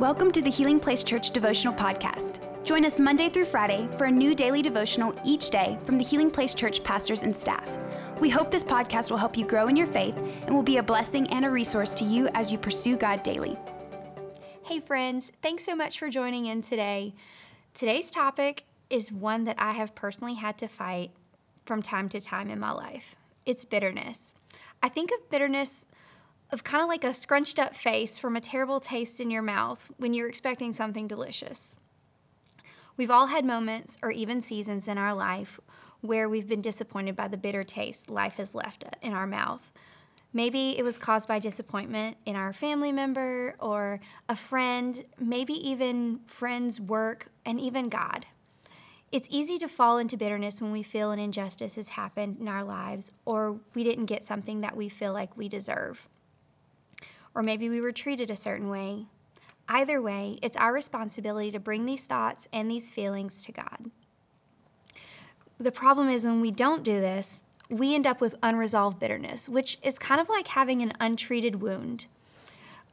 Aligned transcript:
Welcome 0.00 0.32
to 0.32 0.42
the 0.42 0.50
Healing 0.50 0.80
Place 0.80 1.04
Church 1.04 1.30
Devotional 1.30 1.72
Podcast. 1.72 2.40
Join 2.64 2.84
us 2.84 2.98
Monday 2.98 3.28
through 3.28 3.44
Friday 3.44 3.88
for 3.96 4.06
a 4.06 4.10
new 4.10 4.34
daily 4.34 4.60
devotional 4.60 5.14
each 5.24 5.50
day 5.50 5.78
from 5.84 5.98
the 5.98 6.04
Healing 6.04 6.32
Place 6.32 6.52
Church 6.52 6.82
pastors 6.82 7.22
and 7.22 7.34
staff. 7.34 7.68
We 8.18 8.28
hope 8.28 8.50
this 8.50 8.64
podcast 8.64 9.08
will 9.08 9.18
help 9.18 9.36
you 9.36 9.46
grow 9.46 9.68
in 9.68 9.76
your 9.76 9.86
faith 9.86 10.16
and 10.16 10.52
will 10.52 10.64
be 10.64 10.78
a 10.78 10.82
blessing 10.82 11.28
and 11.30 11.44
a 11.44 11.50
resource 11.50 11.94
to 11.94 12.04
you 12.04 12.28
as 12.34 12.50
you 12.50 12.58
pursue 12.58 12.96
God 12.96 13.22
daily. 13.22 13.56
Hey, 14.64 14.80
friends, 14.80 15.30
thanks 15.42 15.64
so 15.64 15.76
much 15.76 16.00
for 16.00 16.10
joining 16.10 16.46
in 16.46 16.60
today. 16.60 17.14
Today's 17.72 18.10
topic 18.10 18.64
is 18.90 19.12
one 19.12 19.44
that 19.44 19.60
I 19.60 19.74
have 19.74 19.94
personally 19.94 20.34
had 20.34 20.58
to 20.58 20.66
fight 20.66 21.12
from 21.66 21.82
time 21.82 22.08
to 22.08 22.20
time 22.20 22.50
in 22.50 22.58
my 22.58 22.72
life 22.72 23.14
it's 23.46 23.64
bitterness. 23.64 24.34
I 24.82 24.88
think 24.88 25.10
of 25.12 25.30
bitterness 25.30 25.86
of 26.54 26.62
kind 26.62 26.80
of 26.80 26.88
like 26.88 27.02
a 27.02 27.12
scrunched 27.12 27.58
up 27.58 27.74
face 27.74 28.16
from 28.16 28.36
a 28.36 28.40
terrible 28.40 28.78
taste 28.78 29.18
in 29.20 29.28
your 29.28 29.42
mouth 29.42 29.90
when 29.96 30.14
you're 30.14 30.28
expecting 30.28 30.72
something 30.72 31.08
delicious. 31.08 31.76
We've 32.96 33.10
all 33.10 33.26
had 33.26 33.44
moments 33.44 33.98
or 34.04 34.12
even 34.12 34.40
seasons 34.40 34.86
in 34.86 34.96
our 34.96 35.12
life 35.12 35.58
where 36.00 36.28
we've 36.28 36.46
been 36.46 36.60
disappointed 36.60 37.16
by 37.16 37.26
the 37.26 37.36
bitter 37.36 37.64
taste 37.64 38.08
life 38.08 38.36
has 38.36 38.54
left 38.54 38.84
in 39.02 39.12
our 39.12 39.26
mouth. 39.26 39.72
Maybe 40.32 40.78
it 40.78 40.84
was 40.84 40.96
caused 40.96 41.26
by 41.26 41.40
disappointment 41.40 42.18
in 42.24 42.36
our 42.36 42.52
family 42.52 42.92
member 42.92 43.56
or 43.58 43.98
a 44.28 44.36
friend, 44.36 45.02
maybe 45.18 45.54
even 45.68 46.20
friends' 46.24 46.80
work, 46.80 47.26
and 47.44 47.58
even 47.58 47.88
God. 47.88 48.26
It's 49.10 49.28
easy 49.28 49.58
to 49.58 49.66
fall 49.66 49.98
into 49.98 50.16
bitterness 50.16 50.62
when 50.62 50.70
we 50.70 50.84
feel 50.84 51.10
an 51.10 51.18
injustice 51.18 51.74
has 51.74 51.90
happened 51.90 52.36
in 52.38 52.46
our 52.46 52.62
lives 52.62 53.12
or 53.24 53.58
we 53.74 53.82
didn't 53.82 54.06
get 54.06 54.22
something 54.22 54.60
that 54.60 54.76
we 54.76 54.88
feel 54.88 55.12
like 55.12 55.36
we 55.36 55.48
deserve 55.48 56.08
or 57.34 57.42
maybe 57.42 57.68
we 57.68 57.80
were 57.80 57.92
treated 57.92 58.30
a 58.30 58.36
certain 58.36 58.68
way. 58.68 59.06
Either 59.68 60.00
way, 60.00 60.38
it's 60.42 60.56
our 60.56 60.72
responsibility 60.72 61.50
to 61.50 61.58
bring 61.58 61.86
these 61.86 62.04
thoughts 62.04 62.48
and 62.52 62.70
these 62.70 62.92
feelings 62.92 63.44
to 63.44 63.52
God. 63.52 63.90
The 65.58 65.72
problem 65.72 66.08
is 66.08 66.24
when 66.24 66.40
we 66.40 66.50
don't 66.50 66.82
do 66.82 67.00
this, 67.00 67.44
we 67.70 67.94
end 67.94 68.06
up 68.06 68.20
with 68.20 68.36
unresolved 68.42 69.00
bitterness, 69.00 69.48
which 69.48 69.78
is 69.82 69.98
kind 69.98 70.20
of 70.20 70.28
like 70.28 70.48
having 70.48 70.82
an 70.82 70.92
untreated 71.00 71.62
wound. 71.62 72.06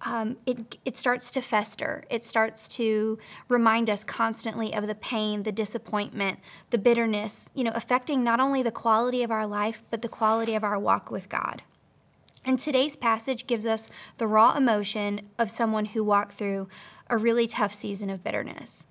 Um, 0.03 0.37
it, 0.45 0.77
it 0.83 0.97
starts 0.97 1.29
to 1.31 1.41
fester. 1.41 2.03
It 2.09 2.25
starts 2.25 2.67
to 2.69 3.19
remind 3.49 3.89
us 3.89 4.03
constantly 4.03 4.73
of 4.73 4.87
the 4.87 4.95
pain, 4.95 5.43
the 5.43 5.51
disappointment, 5.51 6.39
the 6.71 6.79
bitterness, 6.79 7.51
you 7.53 7.63
know, 7.63 7.71
affecting 7.75 8.23
not 8.23 8.39
only 8.39 8.63
the 8.63 8.71
quality 8.71 9.21
of 9.21 9.29
our 9.29 9.45
life, 9.45 9.83
but 9.91 10.01
the 10.01 10.09
quality 10.09 10.55
of 10.55 10.63
our 10.63 10.79
walk 10.79 11.11
with 11.11 11.29
God. 11.29 11.61
And 12.43 12.57
today's 12.57 12.95
passage 12.95 13.45
gives 13.45 13.67
us 13.67 13.91
the 14.17 14.27
raw 14.27 14.55
emotion 14.57 15.27
of 15.37 15.51
someone 15.51 15.85
who 15.85 16.03
walked 16.03 16.33
through 16.33 16.67
a 17.07 17.17
really 17.17 17.45
tough 17.45 17.73
season 17.73 18.09
of 18.09 18.23
bitterness. 18.23 18.87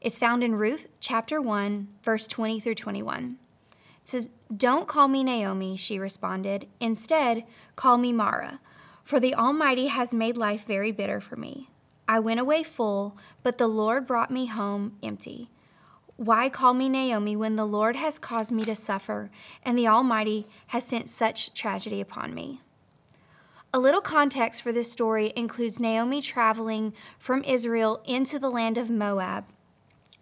It's 0.00 0.18
found 0.18 0.42
in 0.42 0.54
Ruth 0.54 0.86
chapter 0.98 1.40
1, 1.40 1.88
verse 2.02 2.26
20 2.26 2.60
through 2.60 2.76
21. 2.76 3.36
It 3.76 4.08
says, 4.08 4.30
Don't 4.54 4.88
call 4.88 5.08
me 5.08 5.22
Naomi, 5.22 5.76
she 5.76 5.98
responded. 5.98 6.66
Instead, 6.80 7.44
call 7.76 7.98
me 7.98 8.12
Mara, 8.12 8.60
for 9.04 9.20
the 9.20 9.34
Almighty 9.34 9.88
has 9.88 10.14
made 10.14 10.38
life 10.38 10.66
very 10.66 10.92
bitter 10.92 11.20
for 11.20 11.36
me. 11.36 11.68
I 12.08 12.20
went 12.20 12.40
away 12.40 12.62
full, 12.62 13.18
but 13.42 13.58
the 13.58 13.68
Lord 13.68 14.06
brought 14.06 14.30
me 14.30 14.46
home 14.46 14.96
empty. 15.02 15.50
Why 16.16 16.48
call 16.48 16.72
me 16.72 16.88
Naomi 16.88 17.36
when 17.36 17.56
the 17.56 17.66
Lord 17.66 17.96
has 17.96 18.18
caused 18.18 18.50
me 18.50 18.64
to 18.64 18.74
suffer 18.74 19.30
and 19.62 19.78
the 19.78 19.88
Almighty 19.88 20.46
has 20.68 20.84
sent 20.84 21.10
such 21.10 21.52
tragedy 21.52 22.00
upon 22.00 22.32
me? 22.34 22.62
A 23.72 23.78
little 23.78 24.00
context 24.00 24.62
for 24.62 24.72
this 24.72 24.90
story 24.90 25.30
includes 25.36 25.78
Naomi 25.78 26.22
traveling 26.22 26.94
from 27.18 27.44
Israel 27.44 28.02
into 28.06 28.38
the 28.38 28.50
land 28.50 28.78
of 28.78 28.88
Moab 28.88 29.44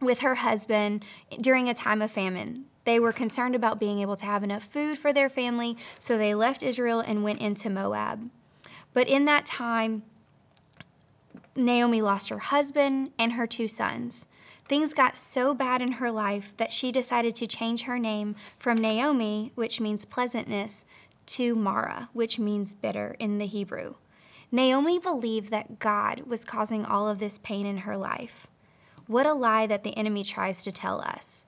with 0.00 0.20
her 0.20 0.36
husband 0.36 1.04
during 1.40 1.68
a 1.68 1.74
time 1.74 2.02
of 2.02 2.10
famine. 2.10 2.64
They 2.84 2.98
were 2.98 3.12
concerned 3.12 3.54
about 3.54 3.78
being 3.78 4.00
able 4.00 4.16
to 4.16 4.26
have 4.26 4.42
enough 4.42 4.64
food 4.64 4.98
for 4.98 5.12
their 5.12 5.28
family, 5.28 5.76
so 5.98 6.18
they 6.18 6.34
left 6.34 6.64
Israel 6.64 7.00
and 7.00 7.22
went 7.22 7.40
into 7.40 7.70
Moab. 7.70 8.30
But 8.92 9.08
in 9.08 9.26
that 9.26 9.46
time, 9.46 10.02
Naomi 11.54 12.02
lost 12.02 12.30
her 12.30 12.38
husband 12.38 13.12
and 13.16 13.34
her 13.34 13.46
two 13.46 13.68
sons. 13.68 14.26
Things 14.68 14.92
got 14.92 15.16
so 15.16 15.54
bad 15.54 15.80
in 15.80 15.92
her 15.92 16.10
life 16.10 16.52
that 16.56 16.72
she 16.72 16.90
decided 16.90 17.36
to 17.36 17.46
change 17.46 17.82
her 17.82 17.98
name 17.98 18.34
from 18.58 18.78
Naomi, 18.78 19.52
which 19.54 19.80
means 19.80 20.04
pleasantness, 20.04 20.84
to 21.26 21.54
Mara, 21.54 22.08
which 22.12 22.38
means 22.38 22.74
bitter 22.74 23.16
in 23.18 23.38
the 23.38 23.46
Hebrew. 23.46 23.94
Naomi 24.52 24.98
believed 24.98 25.50
that 25.50 25.78
God 25.78 26.20
was 26.20 26.44
causing 26.44 26.84
all 26.84 27.08
of 27.08 27.18
this 27.18 27.38
pain 27.38 27.66
in 27.66 27.78
her 27.78 27.96
life. 27.96 28.46
What 29.06 29.26
a 29.26 29.32
lie 29.32 29.66
that 29.66 29.84
the 29.84 29.96
enemy 29.96 30.24
tries 30.24 30.62
to 30.64 30.72
tell 30.72 31.00
us. 31.00 31.46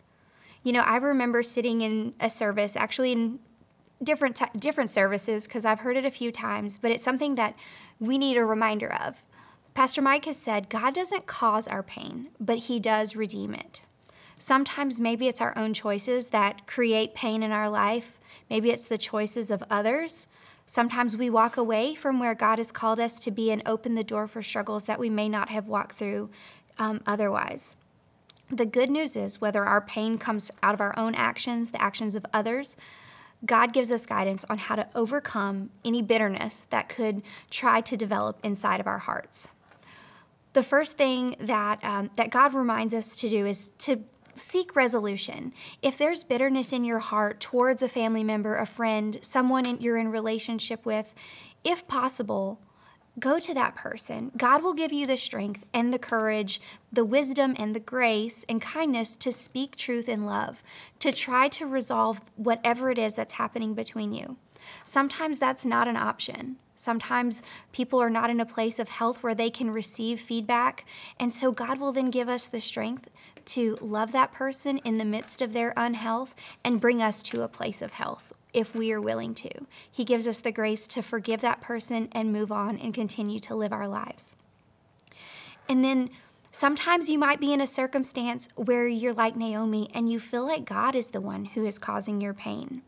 You 0.62 0.72
know, 0.72 0.80
I 0.80 0.96
remember 0.96 1.42
sitting 1.42 1.80
in 1.80 2.14
a 2.20 2.28
service, 2.28 2.76
actually 2.76 3.12
in 3.12 3.38
different 4.02 4.36
t- 4.36 4.58
different 4.58 4.90
services 4.90 5.46
because 5.46 5.64
I've 5.64 5.80
heard 5.80 5.96
it 5.96 6.04
a 6.04 6.10
few 6.10 6.30
times, 6.30 6.78
but 6.78 6.90
it's 6.90 7.02
something 7.04 7.34
that 7.36 7.56
we 7.98 8.18
need 8.18 8.36
a 8.36 8.44
reminder 8.44 8.92
of. 8.92 9.24
Pastor 9.74 10.02
Mike 10.02 10.24
has 10.24 10.36
said 10.36 10.68
God 10.68 10.94
doesn't 10.94 11.26
cause 11.26 11.68
our 11.68 11.82
pain, 11.82 12.28
but 12.40 12.58
he 12.58 12.80
does 12.80 13.16
redeem 13.16 13.54
it. 13.54 13.82
Sometimes 14.38 15.00
maybe 15.00 15.26
it's 15.26 15.40
our 15.40 15.56
own 15.58 15.74
choices 15.74 16.28
that 16.28 16.66
create 16.66 17.14
pain 17.14 17.42
in 17.42 17.50
our 17.50 17.68
life. 17.68 18.20
Maybe 18.48 18.70
it's 18.70 18.86
the 18.86 18.96
choices 18.96 19.50
of 19.50 19.64
others. 19.68 20.28
Sometimes 20.64 21.16
we 21.16 21.28
walk 21.28 21.56
away 21.56 21.94
from 21.94 22.20
where 22.20 22.34
God 22.34 22.58
has 22.58 22.70
called 22.70 23.00
us 23.00 23.18
to 23.20 23.30
be 23.30 23.50
and 23.50 23.62
open 23.66 23.94
the 23.94 24.04
door 24.04 24.26
for 24.26 24.42
struggles 24.42 24.84
that 24.84 25.00
we 25.00 25.10
may 25.10 25.28
not 25.28 25.48
have 25.48 25.66
walked 25.66 25.96
through 25.96 26.30
um, 26.78 27.00
otherwise. 27.06 27.74
The 28.50 28.66
good 28.66 28.90
news 28.90 29.16
is, 29.16 29.40
whether 29.40 29.64
our 29.64 29.80
pain 29.80 30.18
comes 30.18 30.50
out 30.62 30.74
of 30.74 30.80
our 30.80 30.96
own 30.98 31.14
actions, 31.14 31.70
the 31.70 31.82
actions 31.82 32.14
of 32.14 32.24
others, 32.32 32.76
God 33.44 33.72
gives 33.72 33.90
us 33.92 34.06
guidance 34.06 34.44
on 34.48 34.58
how 34.58 34.74
to 34.76 34.88
overcome 34.94 35.70
any 35.84 36.02
bitterness 36.02 36.64
that 36.70 36.88
could 36.88 37.22
try 37.50 37.80
to 37.82 37.96
develop 37.96 38.38
inside 38.42 38.80
of 38.80 38.86
our 38.86 38.98
hearts. 38.98 39.48
The 40.54 40.62
first 40.62 40.96
thing 40.96 41.36
that, 41.40 41.82
um, 41.84 42.10
that 42.16 42.30
God 42.30 42.54
reminds 42.54 42.94
us 42.94 43.14
to 43.16 43.28
do 43.28 43.46
is 43.46 43.70
to 43.80 44.00
seek 44.38 44.76
resolution. 44.76 45.52
If 45.82 45.98
there's 45.98 46.24
bitterness 46.24 46.72
in 46.72 46.84
your 46.84 47.00
heart 47.00 47.40
towards 47.40 47.82
a 47.82 47.88
family 47.88 48.24
member, 48.24 48.56
a 48.56 48.66
friend, 48.66 49.18
someone 49.22 49.66
in, 49.66 49.80
you're 49.80 49.98
in 49.98 50.10
relationship 50.10 50.86
with, 50.86 51.14
if 51.64 51.86
possible, 51.88 52.60
go 53.18 53.38
to 53.38 53.54
that 53.54 53.74
person. 53.74 54.30
God 54.36 54.62
will 54.62 54.74
give 54.74 54.92
you 54.92 55.06
the 55.06 55.16
strength 55.16 55.66
and 55.74 55.92
the 55.92 55.98
courage, 55.98 56.60
the 56.92 57.04
wisdom 57.04 57.54
and 57.58 57.74
the 57.74 57.80
grace 57.80 58.44
and 58.48 58.62
kindness 58.62 59.16
to 59.16 59.32
speak 59.32 59.76
truth 59.76 60.08
in 60.08 60.24
love, 60.24 60.62
to 61.00 61.12
try 61.12 61.48
to 61.48 61.66
resolve 61.66 62.20
whatever 62.36 62.90
it 62.90 62.98
is 62.98 63.14
that's 63.14 63.34
happening 63.34 63.74
between 63.74 64.12
you. 64.12 64.36
Sometimes 64.84 65.38
that's 65.38 65.64
not 65.64 65.88
an 65.88 65.96
option. 65.96 66.56
Sometimes 66.78 67.42
people 67.72 68.00
are 68.00 68.08
not 68.08 68.30
in 68.30 68.38
a 68.38 68.46
place 68.46 68.78
of 68.78 68.88
health 68.88 69.20
where 69.20 69.34
they 69.34 69.50
can 69.50 69.72
receive 69.72 70.20
feedback. 70.20 70.86
And 71.18 71.34
so 71.34 71.50
God 71.50 71.80
will 71.80 71.90
then 71.90 72.08
give 72.08 72.28
us 72.28 72.46
the 72.46 72.60
strength 72.60 73.08
to 73.46 73.76
love 73.80 74.12
that 74.12 74.32
person 74.32 74.78
in 74.78 74.96
the 74.96 75.04
midst 75.04 75.42
of 75.42 75.52
their 75.52 75.74
unhealth 75.76 76.36
and 76.62 76.80
bring 76.80 77.02
us 77.02 77.20
to 77.24 77.42
a 77.42 77.48
place 77.48 77.82
of 77.82 77.94
health 77.94 78.32
if 78.54 78.76
we 78.76 78.92
are 78.92 79.00
willing 79.00 79.34
to. 79.34 79.50
He 79.90 80.04
gives 80.04 80.28
us 80.28 80.38
the 80.38 80.52
grace 80.52 80.86
to 80.88 81.02
forgive 81.02 81.40
that 81.40 81.60
person 81.60 82.10
and 82.12 82.32
move 82.32 82.52
on 82.52 82.78
and 82.78 82.94
continue 82.94 83.40
to 83.40 83.56
live 83.56 83.72
our 83.72 83.88
lives. 83.88 84.36
And 85.68 85.84
then 85.84 86.10
sometimes 86.52 87.10
you 87.10 87.18
might 87.18 87.40
be 87.40 87.52
in 87.52 87.60
a 87.60 87.66
circumstance 87.66 88.50
where 88.54 88.86
you're 88.86 89.12
like 89.12 89.34
Naomi 89.34 89.90
and 89.94 90.08
you 90.08 90.20
feel 90.20 90.46
like 90.46 90.64
God 90.64 90.94
is 90.94 91.08
the 91.08 91.20
one 91.20 91.44
who 91.44 91.66
is 91.66 91.76
causing 91.76 92.20
your 92.20 92.34
pain. 92.34 92.82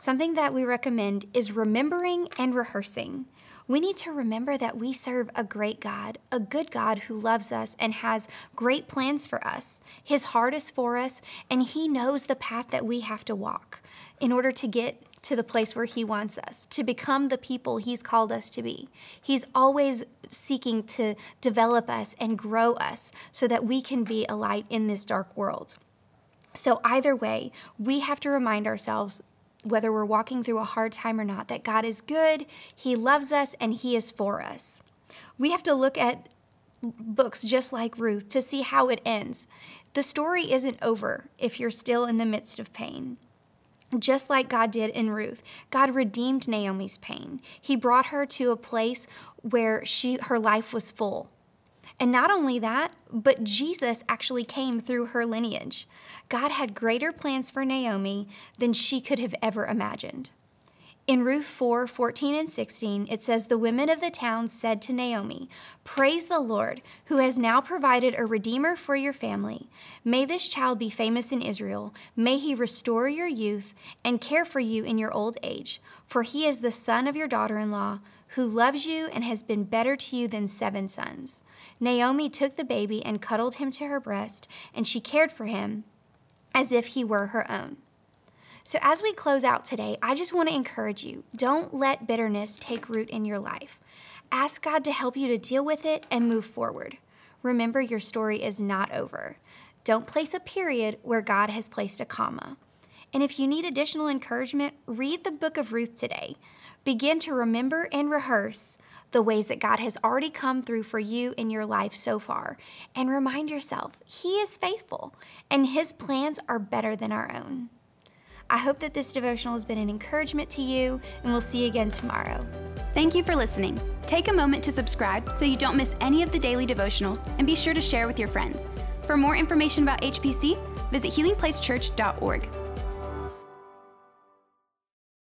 Something 0.00 0.34
that 0.34 0.54
we 0.54 0.64
recommend 0.64 1.26
is 1.34 1.50
remembering 1.50 2.28
and 2.38 2.54
rehearsing. 2.54 3.26
We 3.66 3.80
need 3.80 3.96
to 3.98 4.12
remember 4.12 4.56
that 4.56 4.78
we 4.78 4.92
serve 4.92 5.28
a 5.34 5.42
great 5.42 5.80
God, 5.80 6.18
a 6.30 6.38
good 6.38 6.70
God 6.70 6.98
who 6.98 7.16
loves 7.16 7.50
us 7.50 7.76
and 7.80 7.92
has 7.94 8.28
great 8.54 8.86
plans 8.86 9.26
for 9.26 9.44
us. 9.44 9.82
His 10.02 10.24
heart 10.24 10.54
is 10.54 10.70
for 10.70 10.96
us, 10.96 11.20
and 11.50 11.64
He 11.64 11.88
knows 11.88 12.26
the 12.26 12.36
path 12.36 12.68
that 12.68 12.86
we 12.86 13.00
have 13.00 13.24
to 13.24 13.34
walk 13.34 13.82
in 14.20 14.30
order 14.30 14.52
to 14.52 14.68
get 14.68 15.02
to 15.22 15.34
the 15.34 15.42
place 15.42 15.74
where 15.74 15.84
He 15.84 16.04
wants 16.04 16.38
us, 16.38 16.64
to 16.66 16.84
become 16.84 17.26
the 17.26 17.36
people 17.36 17.78
He's 17.78 18.02
called 18.02 18.30
us 18.30 18.50
to 18.50 18.62
be. 18.62 18.88
He's 19.20 19.46
always 19.52 20.04
seeking 20.28 20.84
to 20.84 21.16
develop 21.40 21.90
us 21.90 22.14
and 22.20 22.38
grow 22.38 22.74
us 22.74 23.10
so 23.32 23.48
that 23.48 23.64
we 23.64 23.82
can 23.82 24.04
be 24.04 24.24
a 24.28 24.36
light 24.36 24.64
in 24.70 24.86
this 24.86 25.04
dark 25.04 25.36
world. 25.36 25.74
So, 26.54 26.80
either 26.84 27.16
way, 27.16 27.50
we 27.78 27.98
have 28.00 28.20
to 28.20 28.30
remind 28.30 28.66
ourselves 28.66 29.22
whether 29.64 29.92
we're 29.92 30.04
walking 30.04 30.42
through 30.42 30.58
a 30.58 30.64
hard 30.64 30.92
time 30.92 31.20
or 31.20 31.24
not, 31.24 31.48
that 31.48 31.64
God 31.64 31.84
is 31.84 32.00
good, 32.00 32.46
He 32.74 32.96
loves 32.96 33.32
us, 33.32 33.54
and 33.54 33.74
He 33.74 33.96
is 33.96 34.10
for 34.10 34.40
us. 34.40 34.82
We 35.38 35.50
have 35.50 35.62
to 35.64 35.74
look 35.74 35.98
at 35.98 36.28
books 36.82 37.42
just 37.42 37.72
like 37.72 37.98
Ruth 37.98 38.28
to 38.28 38.40
see 38.40 38.62
how 38.62 38.88
it 38.88 39.00
ends. 39.04 39.48
The 39.94 40.02
story 40.02 40.52
isn't 40.52 40.78
over 40.82 41.26
if 41.38 41.58
you're 41.58 41.70
still 41.70 42.04
in 42.04 42.18
the 42.18 42.26
midst 42.26 42.58
of 42.58 42.72
pain. 42.72 43.16
Just 43.98 44.28
like 44.28 44.50
God 44.50 44.70
did 44.70 44.90
in 44.90 45.10
Ruth, 45.10 45.42
God 45.70 45.94
redeemed 45.94 46.46
Naomi's 46.46 46.98
pain. 46.98 47.40
He 47.60 47.74
brought 47.74 48.06
her 48.06 48.26
to 48.26 48.50
a 48.50 48.56
place 48.56 49.08
where 49.40 49.84
she 49.84 50.18
her 50.22 50.38
life 50.38 50.74
was 50.74 50.90
full. 50.90 51.30
And 51.98 52.12
not 52.12 52.30
only 52.30 52.58
that, 52.58 52.94
but 53.10 53.44
Jesus 53.44 54.04
actually 54.08 54.44
came 54.44 54.80
through 54.80 55.06
her 55.06 55.26
lineage. 55.26 55.88
God 56.28 56.50
had 56.50 56.74
greater 56.74 57.12
plans 57.12 57.50
for 57.50 57.64
Naomi 57.64 58.28
than 58.58 58.72
she 58.72 59.00
could 59.00 59.18
have 59.18 59.34
ever 59.42 59.66
imagined. 59.66 60.30
In 61.08 61.24
Ruth 61.24 61.46
4 61.46 61.86
14 61.86 62.34
and 62.34 62.50
16, 62.50 63.08
it 63.10 63.22
says, 63.22 63.46
The 63.46 63.56
women 63.56 63.88
of 63.88 64.02
the 64.02 64.10
town 64.10 64.46
said 64.46 64.82
to 64.82 64.92
Naomi, 64.92 65.48
Praise 65.82 66.26
the 66.26 66.38
Lord, 66.38 66.82
who 67.06 67.16
has 67.16 67.38
now 67.38 67.62
provided 67.62 68.14
a 68.18 68.26
redeemer 68.26 68.76
for 68.76 68.94
your 68.94 69.14
family. 69.14 69.70
May 70.04 70.26
this 70.26 70.50
child 70.50 70.78
be 70.78 70.90
famous 70.90 71.32
in 71.32 71.40
Israel. 71.40 71.94
May 72.14 72.36
he 72.36 72.54
restore 72.54 73.08
your 73.08 73.26
youth 73.26 73.74
and 74.04 74.20
care 74.20 74.44
for 74.44 74.60
you 74.60 74.84
in 74.84 74.98
your 74.98 75.10
old 75.14 75.38
age, 75.42 75.80
for 76.06 76.24
he 76.24 76.46
is 76.46 76.60
the 76.60 76.70
son 76.70 77.06
of 77.06 77.16
your 77.16 77.26
daughter 77.26 77.56
in 77.56 77.70
law, 77.70 78.00
who 78.32 78.44
loves 78.44 78.84
you 78.84 79.06
and 79.06 79.24
has 79.24 79.42
been 79.42 79.64
better 79.64 79.96
to 79.96 80.14
you 80.14 80.28
than 80.28 80.46
seven 80.46 80.88
sons. 80.88 81.42
Naomi 81.80 82.28
took 82.28 82.56
the 82.56 82.64
baby 82.64 83.02
and 83.02 83.22
cuddled 83.22 83.54
him 83.54 83.70
to 83.70 83.86
her 83.86 83.98
breast, 83.98 84.46
and 84.74 84.86
she 84.86 85.00
cared 85.00 85.32
for 85.32 85.46
him 85.46 85.84
as 86.54 86.70
if 86.70 86.88
he 86.88 87.02
were 87.02 87.28
her 87.28 87.50
own. 87.50 87.78
So, 88.68 88.78
as 88.82 89.02
we 89.02 89.14
close 89.14 89.44
out 89.44 89.64
today, 89.64 89.96
I 90.02 90.14
just 90.14 90.34
want 90.34 90.50
to 90.50 90.54
encourage 90.54 91.02
you 91.02 91.24
don't 91.34 91.72
let 91.72 92.06
bitterness 92.06 92.58
take 92.58 92.90
root 92.90 93.08
in 93.08 93.24
your 93.24 93.38
life. 93.38 93.80
Ask 94.30 94.62
God 94.62 94.84
to 94.84 94.92
help 94.92 95.16
you 95.16 95.26
to 95.28 95.38
deal 95.38 95.64
with 95.64 95.86
it 95.86 96.04
and 96.10 96.28
move 96.28 96.44
forward. 96.44 96.98
Remember, 97.42 97.80
your 97.80 97.98
story 97.98 98.42
is 98.42 98.60
not 98.60 98.92
over. 98.92 99.38
Don't 99.84 100.06
place 100.06 100.34
a 100.34 100.38
period 100.38 100.98
where 101.02 101.22
God 101.22 101.48
has 101.48 101.66
placed 101.66 101.98
a 101.98 102.04
comma. 102.04 102.58
And 103.14 103.22
if 103.22 103.38
you 103.38 103.48
need 103.48 103.64
additional 103.64 104.06
encouragement, 104.06 104.74
read 104.84 105.24
the 105.24 105.32
book 105.32 105.56
of 105.56 105.72
Ruth 105.72 105.94
today. 105.94 106.36
Begin 106.84 107.20
to 107.20 107.32
remember 107.32 107.88
and 107.90 108.10
rehearse 108.10 108.76
the 109.12 109.22
ways 109.22 109.48
that 109.48 109.60
God 109.60 109.80
has 109.80 109.96
already 110.04 110.28
come 110.28 110.60
through 110.60 110.82
for 110.82 110.98
you 110.98 111.32
in 111.38 111.48
your 111.48 111.64
life 111.64 111.94
so 111.94 112.18
far. 112.18 112.58
And 112.94 113.08
remind 113.08 113.48
yourself, 113.48 113.92
He 114.04 114.40
is 114.40 114.58
faithful 114.58 115.14
and 115.50 115.68
His 115.68 115.90
plans 115.90 116.38
are 116.50 116.58
better 116.58 116.94
than 116.94 117.12
our 117.12 117.34
own. 117.34 117.70
I 118.50 118.56
hope 118.56 118.78
that 118.78 118.94
this 118.94 119.12
devotional 119.12 119.52
has 119.52 119.64
been 119.64 119.76
an 119.76 119.90
encouragement 119.90 120.48
to 120.50 120.62
you, 120.62 120.98
and 121.22 121.32
we'll 121.32 121.40
see 121.40 121.62
you 121.62 121.68
again 121.68 121.90
tomorrow. 121.90 122.46
Thank 122.94 123.14
you 123.14 123.22
for 123.22 123.36
listening. 123.36 123.78
Take 124.06 124.28
a 124.28 124.32
moment 124.32 124.64
to 124.64 124.72
subscribe 124.72 125.30
so 125.36 125.44
you 125.44 125.56
don't 125.56 125.76
miss 125.76 125.94
any 126.00 126.22
of 126.22 126.32
the 126.32 126.38
daily 126.38 126.66
devotionals, 126.66 127.26
and 127.36 127.46
be 127.46 127.54
sure 127.54 127.74
to 127.74 127.80
share 127.82 128.06
with 128.06 128.18
your 128.18 128.28
friends. 128.28 128.64
For 129.06 129.18
more 129.18 129.36
information 129.36 129.82
about 129.82 130.00
HPC, 130.00 130.56
visit 130.90 131.12
healingplacechurch.org. 131.12 132.48